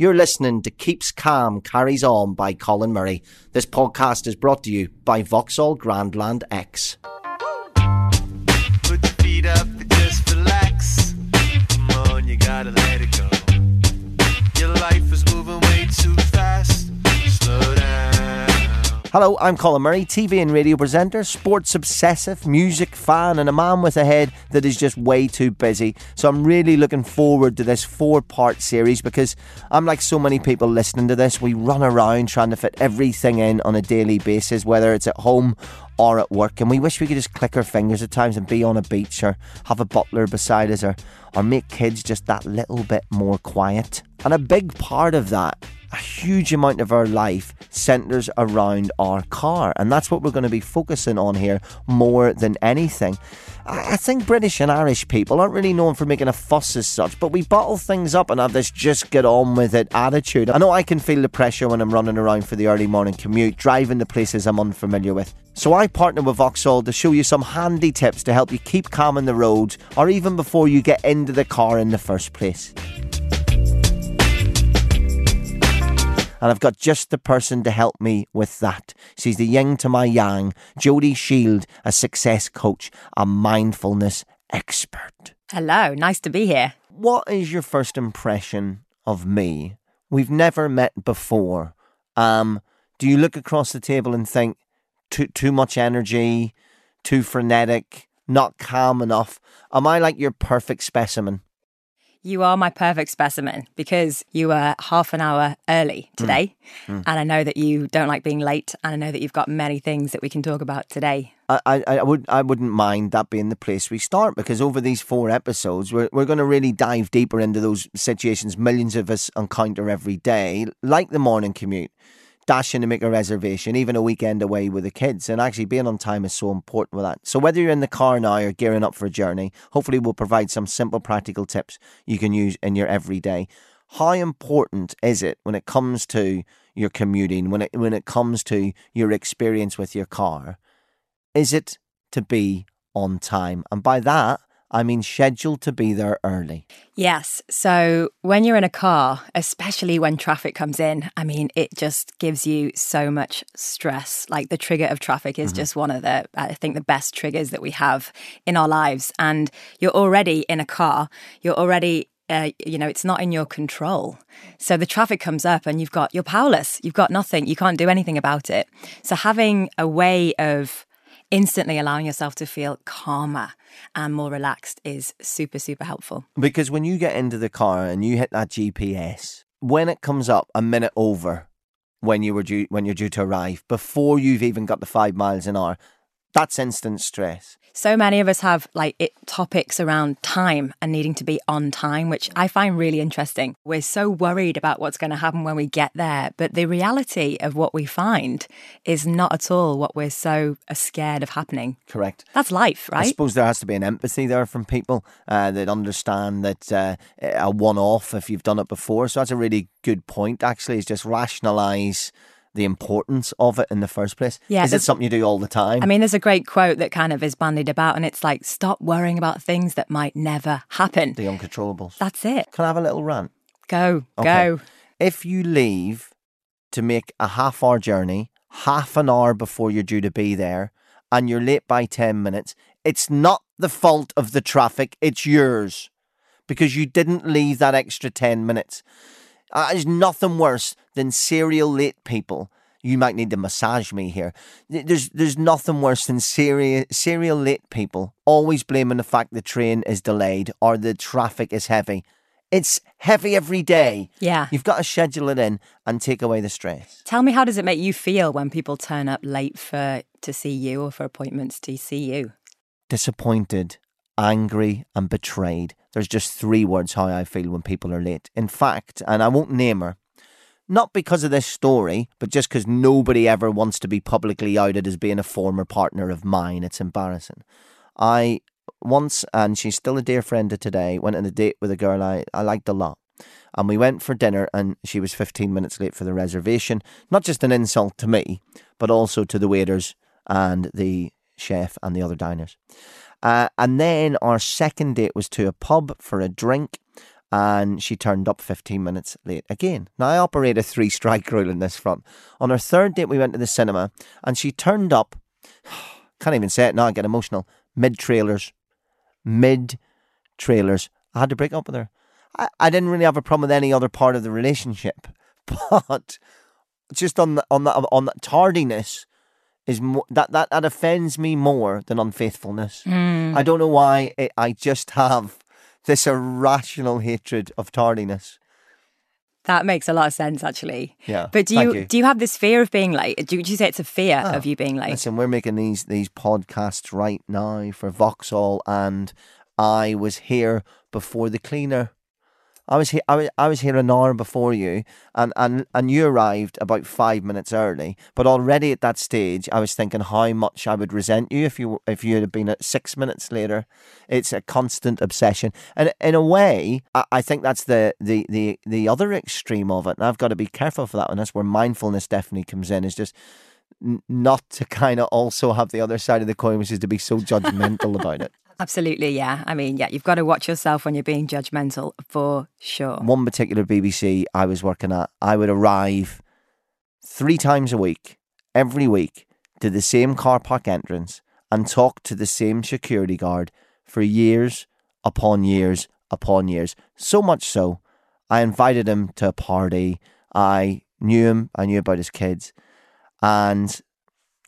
[0.00, 3.20] You're listening to Keeps Calm Carries On by Colin Murray.
[3.50, 6.98] This podcast is brought to you by Vauxhall Grandland X.
[19.20, 23.82] Hello, I'm Colin Murray, TV and radio presenter, sports obsessive, music fan, and a man
[23.82, 25.96] with a head that is just way too busy.
[26.14, 29.34] So I'm really looking forward to this four part series because
[29.72, 31.42] I'm like so many people listening to this.
[31.42, 35.16] We run around trying to fit everything in on a daily basis, whether it's at
[35.16, 35.56] home
[35.98, 38.46] or at work, and we wish we could just click our fingers at times and
[38.46, 40.94] be on a beach or have a butler beside us or,
[41.34, 44.00] or make kids just that little bit more quiet.
[44.24, 45.58] And a big part of that
[45.92, 50.42] a huge amount of our life centres around our car, and that's what we're going
[50.42, 53.16] to be focusing on here more than anything.
[53.66, 57.20] I think British and Irish people aren't really known for making a fuss as such,
[57.20, 60.48] but we bottle things up and have this just get on with it attitude.
[60.48, 63.12] I know I can feel the pressure when I'm running around for the early morning
[63.12, 65.34] commute, driving to places I'm unfamiliar with.
[65.52, 68.90] So I partner with Vauxhall to show you some handy tips to help you keep
[68.90, 72.32] calm on the roads, or even before you get into the car in the first
[72.32, 72.72] place.
[76.40, 78.94] And I've got just the person to help me with that.
[79.16, 85.34] She's the yin to my yang, Jodie Shield, a success coach, a mindfulness expert.
[85.50, 86.74] Hello, nice to be here.
[86.88, 89.76] What is your first impression of me?
[90.10, 91.74] We've never met before.
[92.16, 92.60] Um,
[92.98, 94.56] do you look across the table and think
[95.10, 96.54] too too much energy,
[97.02, 99.38] too frenetic, not calm enough?
[99.72, 101.40] Am I like your perfect specimen?
[102.28, 106.22] You are my perfect specimen because you were half an hour early hmm.
[106.22, 106.54] today.
[106.84, 107.00] Hmm.
[107.06, 108.74] And I know that you don't like being late.
[108.84, 111.32] And I know that you've got many things that we can talk about today.
[111.48, 114.78] I, I, I would I wouldn't mind that being the place we start because over
[114.78, 119.08] these four episodes we're we're going to really dive deeper into those situations millions of
[119.08, 121.90] us encounter every day, like the morning commute,
[122.48, 125.86] dashing to make a reservation, even a weekend away with the kids, and actually being
[125.86, 127.20] on time is so important with that.
[127.22, 130.14] So whether you're in the car now or gearing up for a journey, hopefully we'll
[130.14, 133.46] provide some simple practical tips you can use in your everyday.
[133.90, 136.42] How important is it when it comes to
[136.74, 140.58] your commuting, when it when it comes to your experience with your car?
[141.38, 141.78] is it
[142.12, 143.64] to be on time?
[143.70, 146.66] And by that, I mean scheduled to be there early.
[146.94, 147.42] Yes.
[147.48, 152.18] So when you're in a car, especially when traffic comes in, I mean, it just
[152.18, 154.26] gives you so much stress.
[154.28, 157.50] Like the trigger of traffic is just one of the, I think, the best triggers
[157.50, 158.12] that we have
[158.46, 159.12] in our lives.
[159.18, 161.08] And you're already in a car,
[161.40, 164.18] you're already uh, you know, it's not in your control.
[164.58, 166.78] So the traffic comes up and you've got, you're powerless.
[166.82, 167.46] You've got nothing.
[167.46, 168.68] You can't do anything about it.
[169.02, 170.84] So having a way of
[171.30, 173.50] instantly allowing yourself to feel calmer
[173.94, 176.24] and more relaxed is super, super helpful.
[176.38, 180.28] Because when you get into the car and you hit that GPS, when it comes
[180.28, 181.48] up a minute over
[182.00, 185.16] when you were due when you're due to arrive, before you've even got the five
[185.16, 185.76] miles an hour,
[186.38, 187.56] that's instant stress.
[187.72, 191.72] So many of us have like it, topics around time and needing to be on
[191.72, 193.56] time, which I find really interesting.
[193.64, 197.38] We're so worried about what's going to happen when we get there, but the reality
[197.40, 198.46] of what we find
[198.84, 201.76] is not at all what we're so uh, scared of happening.
[201.88, 202.24] Correct.
[202.34, 203.06] That's life, right?
[203.06, 206.72] I suppose there has to be an empathy there from people uh, that understand that
[206.72, 209.08] uh, a one off if you've done it before.
[209.08, 212.12] So that's a really good point, actually, is just rationalise
[212.58, 214.38] the importance of it in the first place.
[214.48, 215.82] Yeah, Is it something you do all the time?
[215.82, 218.44] I mean, there's a great quote that kind of is bandied about, and it's like,
[218.44, 221.14] stop worrying about things that might never happen.
[221.14, 221.96] the uncontrollables.
[221.98, 222.50] That's it.
[222.52, 223.30] Can I have a little rant?
[223.68, 224.24] Go, Okay.
[224.48, 224.60] go.
[224.98, 226.10] If you leave
[226.72, 230.72] to make a half hour journey, half an hour before you're due to be there,
[231.12, 232.54] and you're late by 10 minutes,
[232.84, 235.90] it's not the fault of the traffic, it's yours
[236.48, 238.82] because you didn't leave that extra 10 minutes.
[239.52, 242.50] Uh, there's nothing worse than serial late people.
[242.82, 244.32] You might need to massage me here.
[244.68, 249.82] There's there's nothing worse than serial serial late people always blaming the fact the train
[249.82, 252.04] is delayed or the traffic is heavy.
[252.50, 254.10] It's heavy every day.
[254.20, 254.46] Yeah.
[254.50, 257.02] You've got to schedule it in and take away the stress.
[257.04, 260.32] Tell me, how does it make you feel when people turn up late for to
[260.32, 262.32] see you or for appointments to see you?
[262.88, 263.76] Disappointed,
[264.18, 265.74] angry, and betrayed.
[265.92, 268.28] There's just three words how I feel when people are late.
[268.34, 269.96] In fact, and I won't name her,
[270.68, 274.86] not because of this story, but just because nobody ever wants to be publicly outed
[274.86, 276.62] as being a former partner of mine.
[276.62, 277.42] It's embarrassing.
[277.96, 278.40] I
[278.82, 281.76] once, and she's still a dear friend of today, went on a date with a
[281.76, 282.98] girl I, I liked a lot.
[283.56, 286.82] And we went for dinner, and she was 15 minutes late for the reservation.
[287.10, 288.40] Not just an insult to me,
[288.78, 289.94] but also to the waiters
[290.28, 292.56] and the chef and the other diners.
[293.22, 296.78] Uh, and then our second date was to a pub for a drink.
[297.30, 299.88] and she turned up 15 minutes late again.
[299.98, 302.02] Now, I operate a three strike rule in this front.
[302.40, 303.90] On our third date, we went to the cinema,
[304.24, 305.14] and she turned up,
[306.20, 307.46] can't even say it now, I get emotional,
[307.76, 308.52] mid trailers.
[309.26, 309.78] Mid
[310.38, 310.88] trailers.
[311.14, 311.90] I had to break up with her.
[312.38, 315.08] I, I didn't really have a problem with any other part of the relationship,
[315.46, 316.18] but
[316.94, 319.04] just on the, on that on that tardiness
[319.68, 322.82] is mo- that that that offends me more than unfaithfulness.
[322.86, 325.38] I don't know why it, I just have
[325.84, 328.38] this irrational hatred of tardiness.
[329.44, 330.94] That makes a lot of sense, actually.
[331.06, 331.84] Yeah, But do you, you.
[331.86, 333.26] do you have this fear of being late?
[333.26, 334.90] Do, would you say it's a fear Ah, of you being late?
[334.90, 339.12] Listen, we're making these these podcasts right now for Vauxhall, and
[339.56, 341.92] I was here before the cleaner.
[342.68, 343.00] I was here.
[343.08, 344.84] I was, I was here an hour before you,
[345.14, 347.96] and, and, and you arrived about five minutes early.
[348.14, 351.58] But already at that stage, I was thinking how much I would resent you if
[351.58, 353.66] you if you had been at six minutes later.
[354.08, 358.60] It's a constant obsession, and in a way, I, I think that's the, the the
[358.66, 359.96] the other extreme of it.
[359.96, 361.18] And I've got to be careful for that one.
[361.18, 362.84] That's where mindfulness definitely comes in.
[362.84, 363.14] Is just
[364.08, 366.88] not to kind of also have the other side of the coin, which is to
[366.88, 368.32] be so judgmental about it.
[368.60, 369.44] Absolutely, yeah.
[369.46, 372.96] I mean, yeah, you've got to watch yourself when you're being judgmental for sure.
[372.96, 376.20] One particular BBC I was working at, I would arrive
[377.04, 378.18] three times a week,
[378.54, 379.26] every week,
[379.60, 381.22] to the same car park entrance
[381.52, 383.52] and talk to the same security guard
[383.84, 384.66] for years
[385.04, 386.74] upon years upon years.
[386.96, 387.80] So much so,
[388.28, 390.00] I invited him to a party.
[390.34, 392.52] I knew him, I knew about his kids.
[393.22, 393.80] And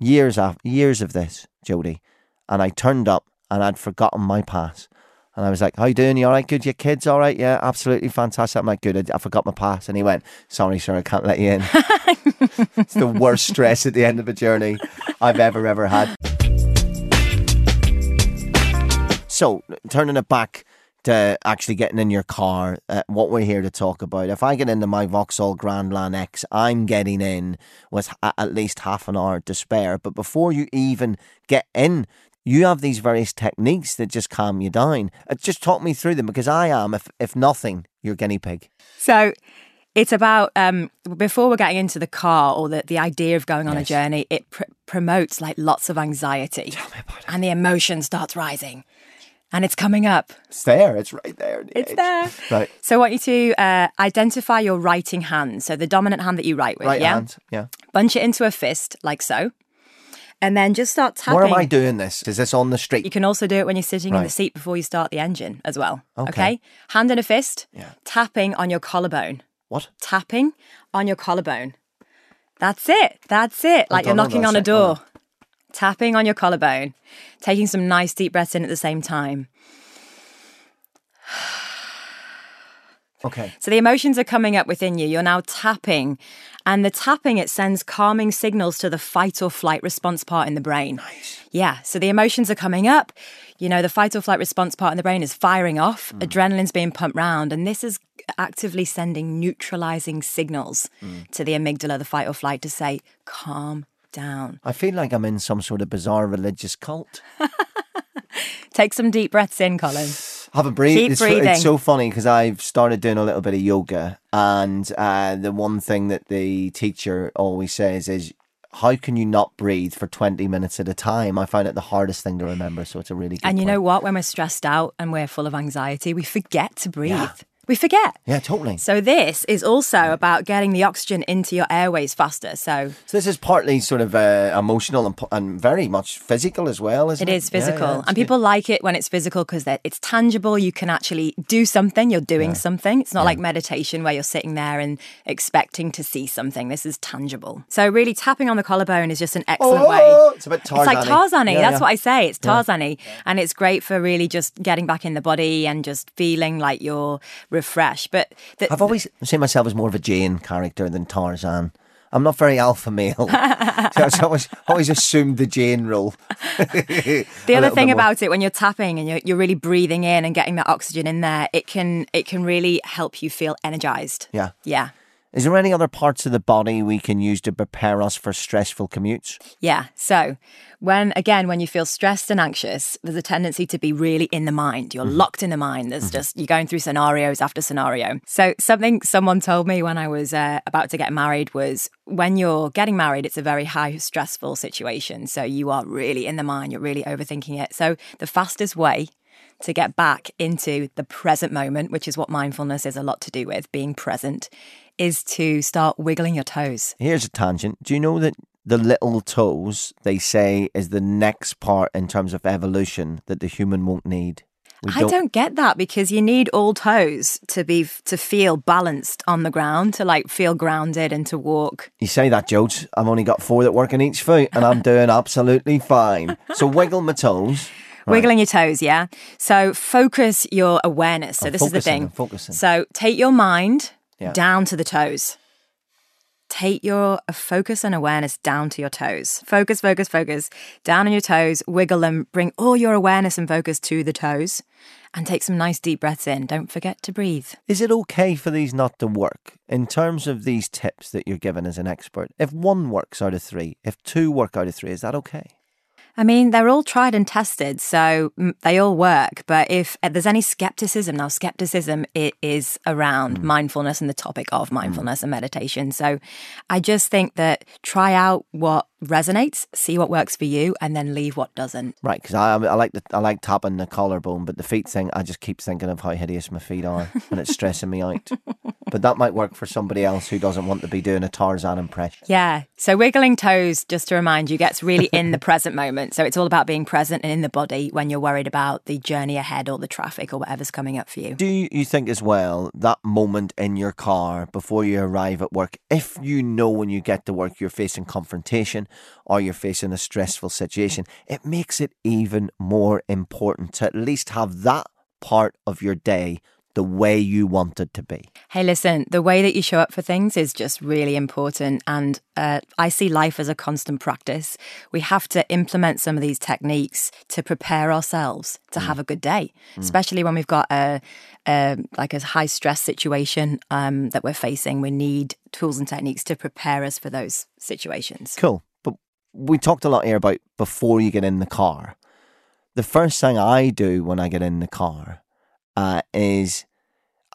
[0.00, 2.00] years after years of this, Jody,
[2.48, 4.88] and I turned up and I'd forgotten my pass.
[5.36, 6.16] And I was like, "How you doing?
[6.16, 6.46] You all right?
[6.46, 6.64] Good?
[6.64, 7.38] Your kids all right?
[7.38, 9.10] Yeah, absolutely fantastic." I'm like, "Good.
[9.10, 11.60] I, I forgot my pass." And he went, "Sorry, sir, I can't let you in."
[12.76, 14.76] it's the worst stress at the end of a journey
[15.20, 16.16] I've ever ever had.
[19.28, 20.64] So, turning it back
[21.04, 24.28] to actually getting in your car, uh, what we're here to talk about.
[24.28, 27.56] If I get into my Vauxhall Grandland X, I'm getting in
[27.90, 29.98] with at least half an hour to spare.
[29.98, 31.16] But before you even
[31.46, 32.06] get in,
[32.44, 35.10] you have these various techniques that just calm you down.
[35.28, 38.68] Uh, just talk me through them because I am, if if nothing, your guinea pig.
[38.98, 39.32] So
[39.94, 43.68] it's about um, before we're getting into the car or the, the idea of going
[43.68, 46.72] on a journey, it pr- promotes like lots of anxiety.
[47.26, 48.84] And the emotion starts rising.
[49.52, 50.32] And it's coming up.
[50.46, 50.96] It's there.
[50.96, 51.64] It's right there.
[51.64, 51.96] the It's edge.
[51.96, 52.30] there.
[52.52, 52.70] Right.
[52.82, 55.64] So I want you to uh, identify your writing hand.
[55.64, 56.86] So the dominant hand that you write with.
[56.86, 57.14] Right yeah.
[57.14, 57.36] hand.
[57.50, 57.66] Yeah.
[57.92, 59.50] Bunch it into a fist, like so.
[60.42, 61.34] And then just start tapping.
[61.34, 62.22] Where am I doing this?
[62.22, 63.04] Is this on the street?
[63.04, 65.18] You can also do it when you're sitting in the seat before you start the
[65.18, 66.02] engine as well.
[66.16, 66.60] Okay.
[66.88, 67.90] Hand in a fist, Yeah.
[68.04, 69.42] tapping on your collarbone.
[69.68, 69.88] what?
[70.00, 70.52] Tapping
[70.94, 71.74] on your collarbone.
[72.58, 73.18] That's it.
[73.28, 73.90] That's it.
[73.90, 74.64] Like you're knocking on a it.
[74.64, 75.00] door.
[75.72, 76.94] Tapping on your collarbone.
[77.40, 79.46] Taking some nice deep breaths in at the same time.
[83.22, 83.52] Okay.
[83.58, 85.06] So the emotions are coming up within you.
[85.06, 86.18] You're now tapping.
[86.66, 90.54] And the tapping, it sends calming signals to the fight or flight response part in
[90.54, 90.96] the brain.
[90.96, 91.40] Nice.
[91.50, 91.80] Yeah.
[91.82, 93.12] So the emotions are coming up.
[93.58, 96.12] You know, the fight or flight response part in the brain is firing off.
[96.12, 96.26] Mm.
[96.26, 97.52] Adrenaline's being pumped round.
[97.52, 97.98] And this is
[98.38, 101.28] actively sending neutralizing signals mm.
[101.32, 104.60] to the amygdala, the fight or flight, to say, calm down.
[104.64, 107.22] I feel like I'm in some sort of bizarre religious cult.
[108.72, 110.08] Take some deep breaths in, Colin.
[110.52, 110.96] Have a breathe.
[110.96, 111.46] Keep it's, breathing.
[111.46, 115.52] it's so funny because I've started doing a little bit of yoga, and uh, the
[115.52, 118.34] one thing that the teacher always says is,
[118.72, 121.80] "How can you not breathe for twenty minutes at a time?" I find it the
[121.80, 122.84] hardest thing to remember.
[122.84, 123.46] So it's a really good.
[123.46, 123.74] And you point.
[123.74, 124.02] know what?
[124.02, 127.28] When we're stressed out and we're full of anxiety, we forget to breathe.
[127.70, 128.16] We forget.
[128.26, 128.78] yeah, totally.
[128.78, 132.56] So, this is also about getting the oxygen into your airways faster.
[132.56, 136.80] So so this is partly sort of uh, emotional and, and very much physical as
[136.80, 137.36] well, isn't it it?
[137.36, 138.22] is physical, yeah, it's and good.
[138.22, 140.58] people like it when it's physical because it's tangible.
[140.58, 142.10] You can actually do something.
[142.10, 143.00] You're doing something.
[143.00, 146.66] It's not like meditation where you're sitting there and expecting to see something.
[146.70, 147.62] This is tangible.
[147.68, 150.00] So really, tapping on the collarbone is just an excellent way.
[150.02, 151.52] Oh, it's a bit It's like Tarzan-y.
[151.52, 151.80] Yeah, That's yeah.
[151.80, 152.26] what I say.
[152.26, 152.96] It's Tarzan-y.
[153.26, 156.82] And it's great for really just getting back in the body and just feeling like
[156.82, 157.20] you're
[157.60, 158.10] refreshed.
[158.10, 161.72] But the, I've always seen myself as more of a Jane character than Tarzan.
[162.12, 163.28] I'm not very alpha male.
[163.94, 166.14] so I've always, always assumed the Jane role.
[167.46, 170.34] The other thing about it when you're tapping and you're, you're really breathing in and
[170.34, 174.28] getting that oxygen in there, it can it can really help you feel energized.
[174.32, 174.50] Yeah.
[174.64, 174.90] Yeah.
[175.32, 178.32] Is there any other parts of the body we can use to prepare us for
[178.32, 179.38] stressful commutes?
[179.60, 179.86] Yeah.
[179.94, 180.36] So,
[180.80, 184.44] when again, when you feel stressed and anxious, there's a tendency to be really in
[184.44, 184.92] the mind.
[184.92, 185.92] You're locked in the mind.
[185.92, 188.18] There's just, you're going through scenarios after scenario.
[188.26, 192.36] So, something someone told me when I was uh, about to get married was when
[192.36, 195.28] you're getting married, it's a very high stressful situation.
[195.28, 197.72] So, you are really in the mind, you're really overthinking it.
[197.72, 199.06] So, the fastest way
[199.62, 203.30] to get back into the present moment, which is what mindfulness is a lot to
[203.30, 204.48] do with, being present,
[204.98, 206.94] is to start wiggling your toes.
[206.98, 207.82] Here's a tangent.
[207.82, 212.34] Do you know that the little toes, they say, is the next part in terms
[212.34, 214.42] of evolution that the human won't need?
[214.82, 219.22] We I don't get that because you need all toes to be to feel balanced
[219.26, 221.90] on the ground, to like feel grounded and to walk.
[222.00, 222.86] You say that, Jodes.
[222.96, 226.38] I've only got four that work in each foot, and I'm doing absolutely fine.
[226.54, 227.68] So wiggle my toes.
[228.06, 228.14] Right.
[228.16, 229.06] Wiggling your toes, yeah.
[229.38, 231.38] So focus your awareness.
[231.38, 232.08] So I'm this is the thing.
[232.08, 232.54] Focusing.
[232.54, 234.32] So take your mind Yeah.
[234.32, 235.36] down to the toes.
[236.48, 239.40] Take your focus and awareness down to your toes.
[239.46, 240.50] Focus, focus, focus.
[240.82, 244.60] Down on your toes, wiggle them, bring all your awareness and focus to the toes,
[245.14, 246.46] and take some nice deep breaths in.
[246.46, 247.46] Don't forget to breathe.
[247.68, 251.38] Is it okay for these not to work in terms of these tips that you're
[251.38, 252.30] given as an expert?
[252.36, 255.46] If one works out of three, if two work out of three, is that okay?
[256.16, 259.44] I mean, they're all tried and tested, so mm, they all work.
[259.46, 264.48] But if uh, there's any skepticism, now skepticism it is around mindfulness and the topic
[264.52, 265.92] of mindfulness and meditation.
[265.92, 266.18] So
[266.68, 271.14] I just think that try out what resonates, see what works for you, and then
[271.14, 271.96] leave what doesn't.
[272.02, 275.10] Right, because I, I like the, I like tapping the collarbone, but the feet thing,
[275.12, 278.30] I just keep thinking of how hideous my feet are, and it's stressing me out.
[278.90, 281.78] But that might work for somebody else who doesn't want to be doing a Tarzan
[281.78, 282.26] impression.
[282.28, 282.64] Yeah.
[282.76, 286.14] So wiggling toes, just to remind you, gets really in the present moment.
[286.14, 288.98] So it's all about being present and in the body when you're worried about the
[288.98, 291.34] journey ahead or the traffic or whatever's coming up for you.
[291.34, 295.76] Do you think as well that moment in your car before you arrive at work,
[295.88, 298.88] if you know when you get to work you're facing confrontation
[299.24, 304.30] or you're facing a stressful situation, it makes it even more important to at least
[304.30, 304.86] have that
[305.20, 306.40] part of your day
[306.74, 308.22] the way you want it to be.
[308.50, 311.82] Hey, listen, the way that you show up for things is just really important.
[311.86, 314.56] And uh, I see life as a constant practice.
[314.92, 319.20] We have to implement some of these techniques to prepare ourselves to have a good
[319.20, 321.00] day, especially when we've got a,
[321.46, 324.80] a like a high stress situation um, that we're facing.
[324.80, 328.36] We need tools and techniques to prepare us for those situations.
[328.38, 328.62] Cool.
[329.32, 331.96] We talked a lot here about before you get in the car.
[332.74, 335.22] The first thing I do when I get in the car
[335.76, 336.66] uh, is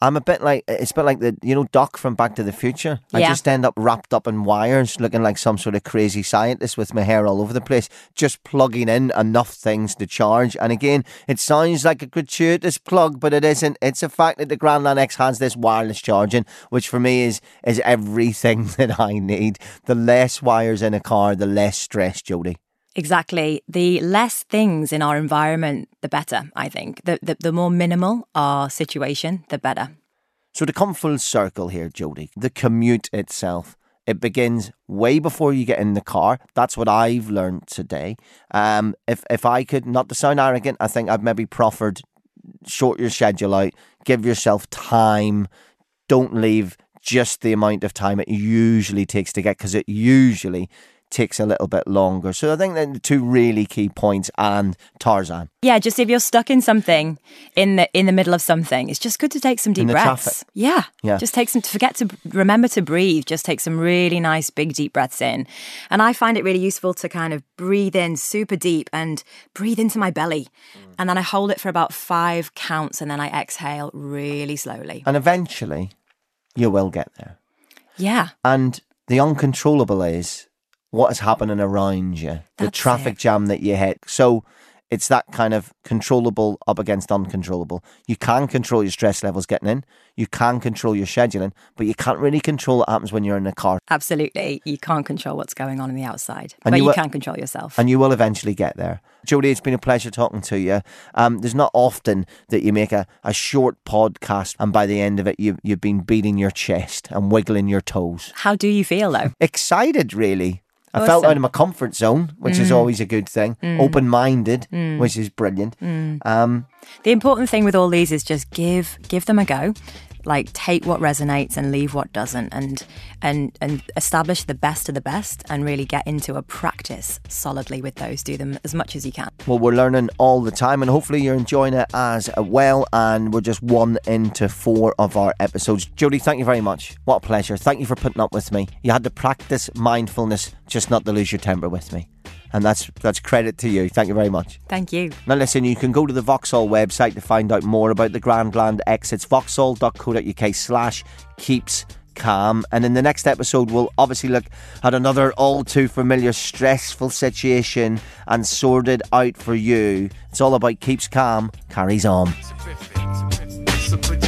[0.02, 2.42] I'm a bit like it's a bit like the you know Doc from Back to
[2.42, 3.00] the Future.
[3.14, 3.28] I Yeah.
[3.28, 6.92] just end up wrapped up in wires, looking like some sort of crazy scientist with
[6.92, 10.56] my hair all over the place, just plugging in enough things to charge.
[10.60, 13.78] And again, it sounds like a gratuitous plug, but it isn't.
[13.80, 17.40] It's a fact that the Grandland X has this wireless charging, which for me is
[17.64, 19.58] is everything that I need.
[19.86, 22.56] The less wires in a car, the less stress, Jody.
[22.96, 23.62] Exactly.
[23.68, 27.04] The less things in our environment, the better, I think.
[27.04, 29.90] The, the, the more minimal our situation, the better.
[30.54, 33.76] So to come full circle here, Jody, the commute itself,
[34.06, 36.38] it begins way before you get in the car.
[36.54, 38.16] That's what I've learned today.
[38.52, 42.00] Um, if if I could, not to sound arrogant, I think I've maybe proffered
[42.66, 43.72] short your schedule out,
[44.04, 45.48] give yourself time,
[46.08, 50.70] don't leave just the amount of time it usually takes to get because it usually
[51.10, 52.32] takes a little bit longer.
[52.32, 55.48] So I think that the two really key points and Tarzan.
[55.62, 57.18] Yeah, just if you're stuck in something
[57.54, 60.04] in the in the middle of something, it's just good to take some deep breaths.
[60.04, 60.48] traffic.
[60.54, 60.84] Yeah.
[61.02, 61.18] Yeah.
[61.18, 64.74] Just take some to forget to remember to breathe, just take some really nice big
[64.74, 65.46] deep breaths in.
[65.90, 69.22] And I find it really useful to kind of breathe in super deep and
[69.54, 70.48] breathe into my belly.
[70.76, 70.94] Mm.
[70.98, 75.02] And then I hold it for about 5 counts and then I exhale really slowly.
[75.06, 75.90] And eventually
[76.54, 77.38] you will get there.
[77.96, 78.30] Yeah.
[78.44, 80.48] And the uncontrollable is
[80.96, 83.18] what is happening around you, the traffic it.
[83.18, 83.98] jam that you hit.
[84.06, 84.44] So
[84.90, 87.82] it's that kind of controllable up against uncontrollable.
[88.06, 89.84] You can control your stress levels getting in,
[90.16, 93.46] you can control your scheduling, but you can't really control what happens when you're in
[93.46, 93.78] a car.
[93.90, 94.62] Absolutely.
[94.64, 97.36] You can't control what's going on in the outside, And but you you, can control
[97.36, 97.78] yourself.
[97.78, 99.00] And you will eventually get there.
[99.26, 100.82] Jodie, it's been a pleasure talking to you.
[101.14, 105.18] Um, there's not often that you make a, a short podcast and by the end
[105.18, 108.32] of it, you, you've been beating your chest and wiggling your toes.
[108.36, 109.32] How do you feel though?
[109.40, 110.62] excited really
[110.96, 112.76] i felt out of my comfort zone which is mm.
[112.76, 113.56] always a good thing.
[113.62, 113.80] Mm.
[113.80, 114.98] Open-minded mm.
[114.98, 115.76] which is brilliant.
[116.24, 116.66] Um
[117.02, 119.74] The important thing with all these is just give give them a go.
[120.26, 122.84] Like take what resonates and leave what doesn't and
[123.22, 127.80] and and establish the best of the best and really get into a practice solidly
[127.80, 128.22] with those.
[128.22, 129.30] Do them as much as you can.
[129.46, 133.40] well we're learning all the time and hopefully you're enjoying it as well and we're
[133.40, 135.86] just one into four of our episodes.
[135.86, 136.96] Jodie thank you very much.
[137.04, 137.56] What a pleasure.
[137.56, 138.68] Thank you for putting up with me.
[138.82, 142.08] You had to practice mindfulness just not to lose your temper with me
[142.56, 145.10] and that's that's credit to you thank you very much Thank you.
[145.26, 148.20] Now, listen, you can go to the Vauxhall website to find out more about the
[148.20, 149.12] Grandland X.
[149.12, 151.04] It's vauxhall.co.uk slash
[151.36, 152.64] keeps calm.
[152.72, 154.44] And in the next episode, we'll obviously look
[154.82, 160.10] at another all too familiar stressful situation and sort it out for you.
[160.30, 162.32] It's all about keeps calm, carries on.
[163.88, 164.25] So put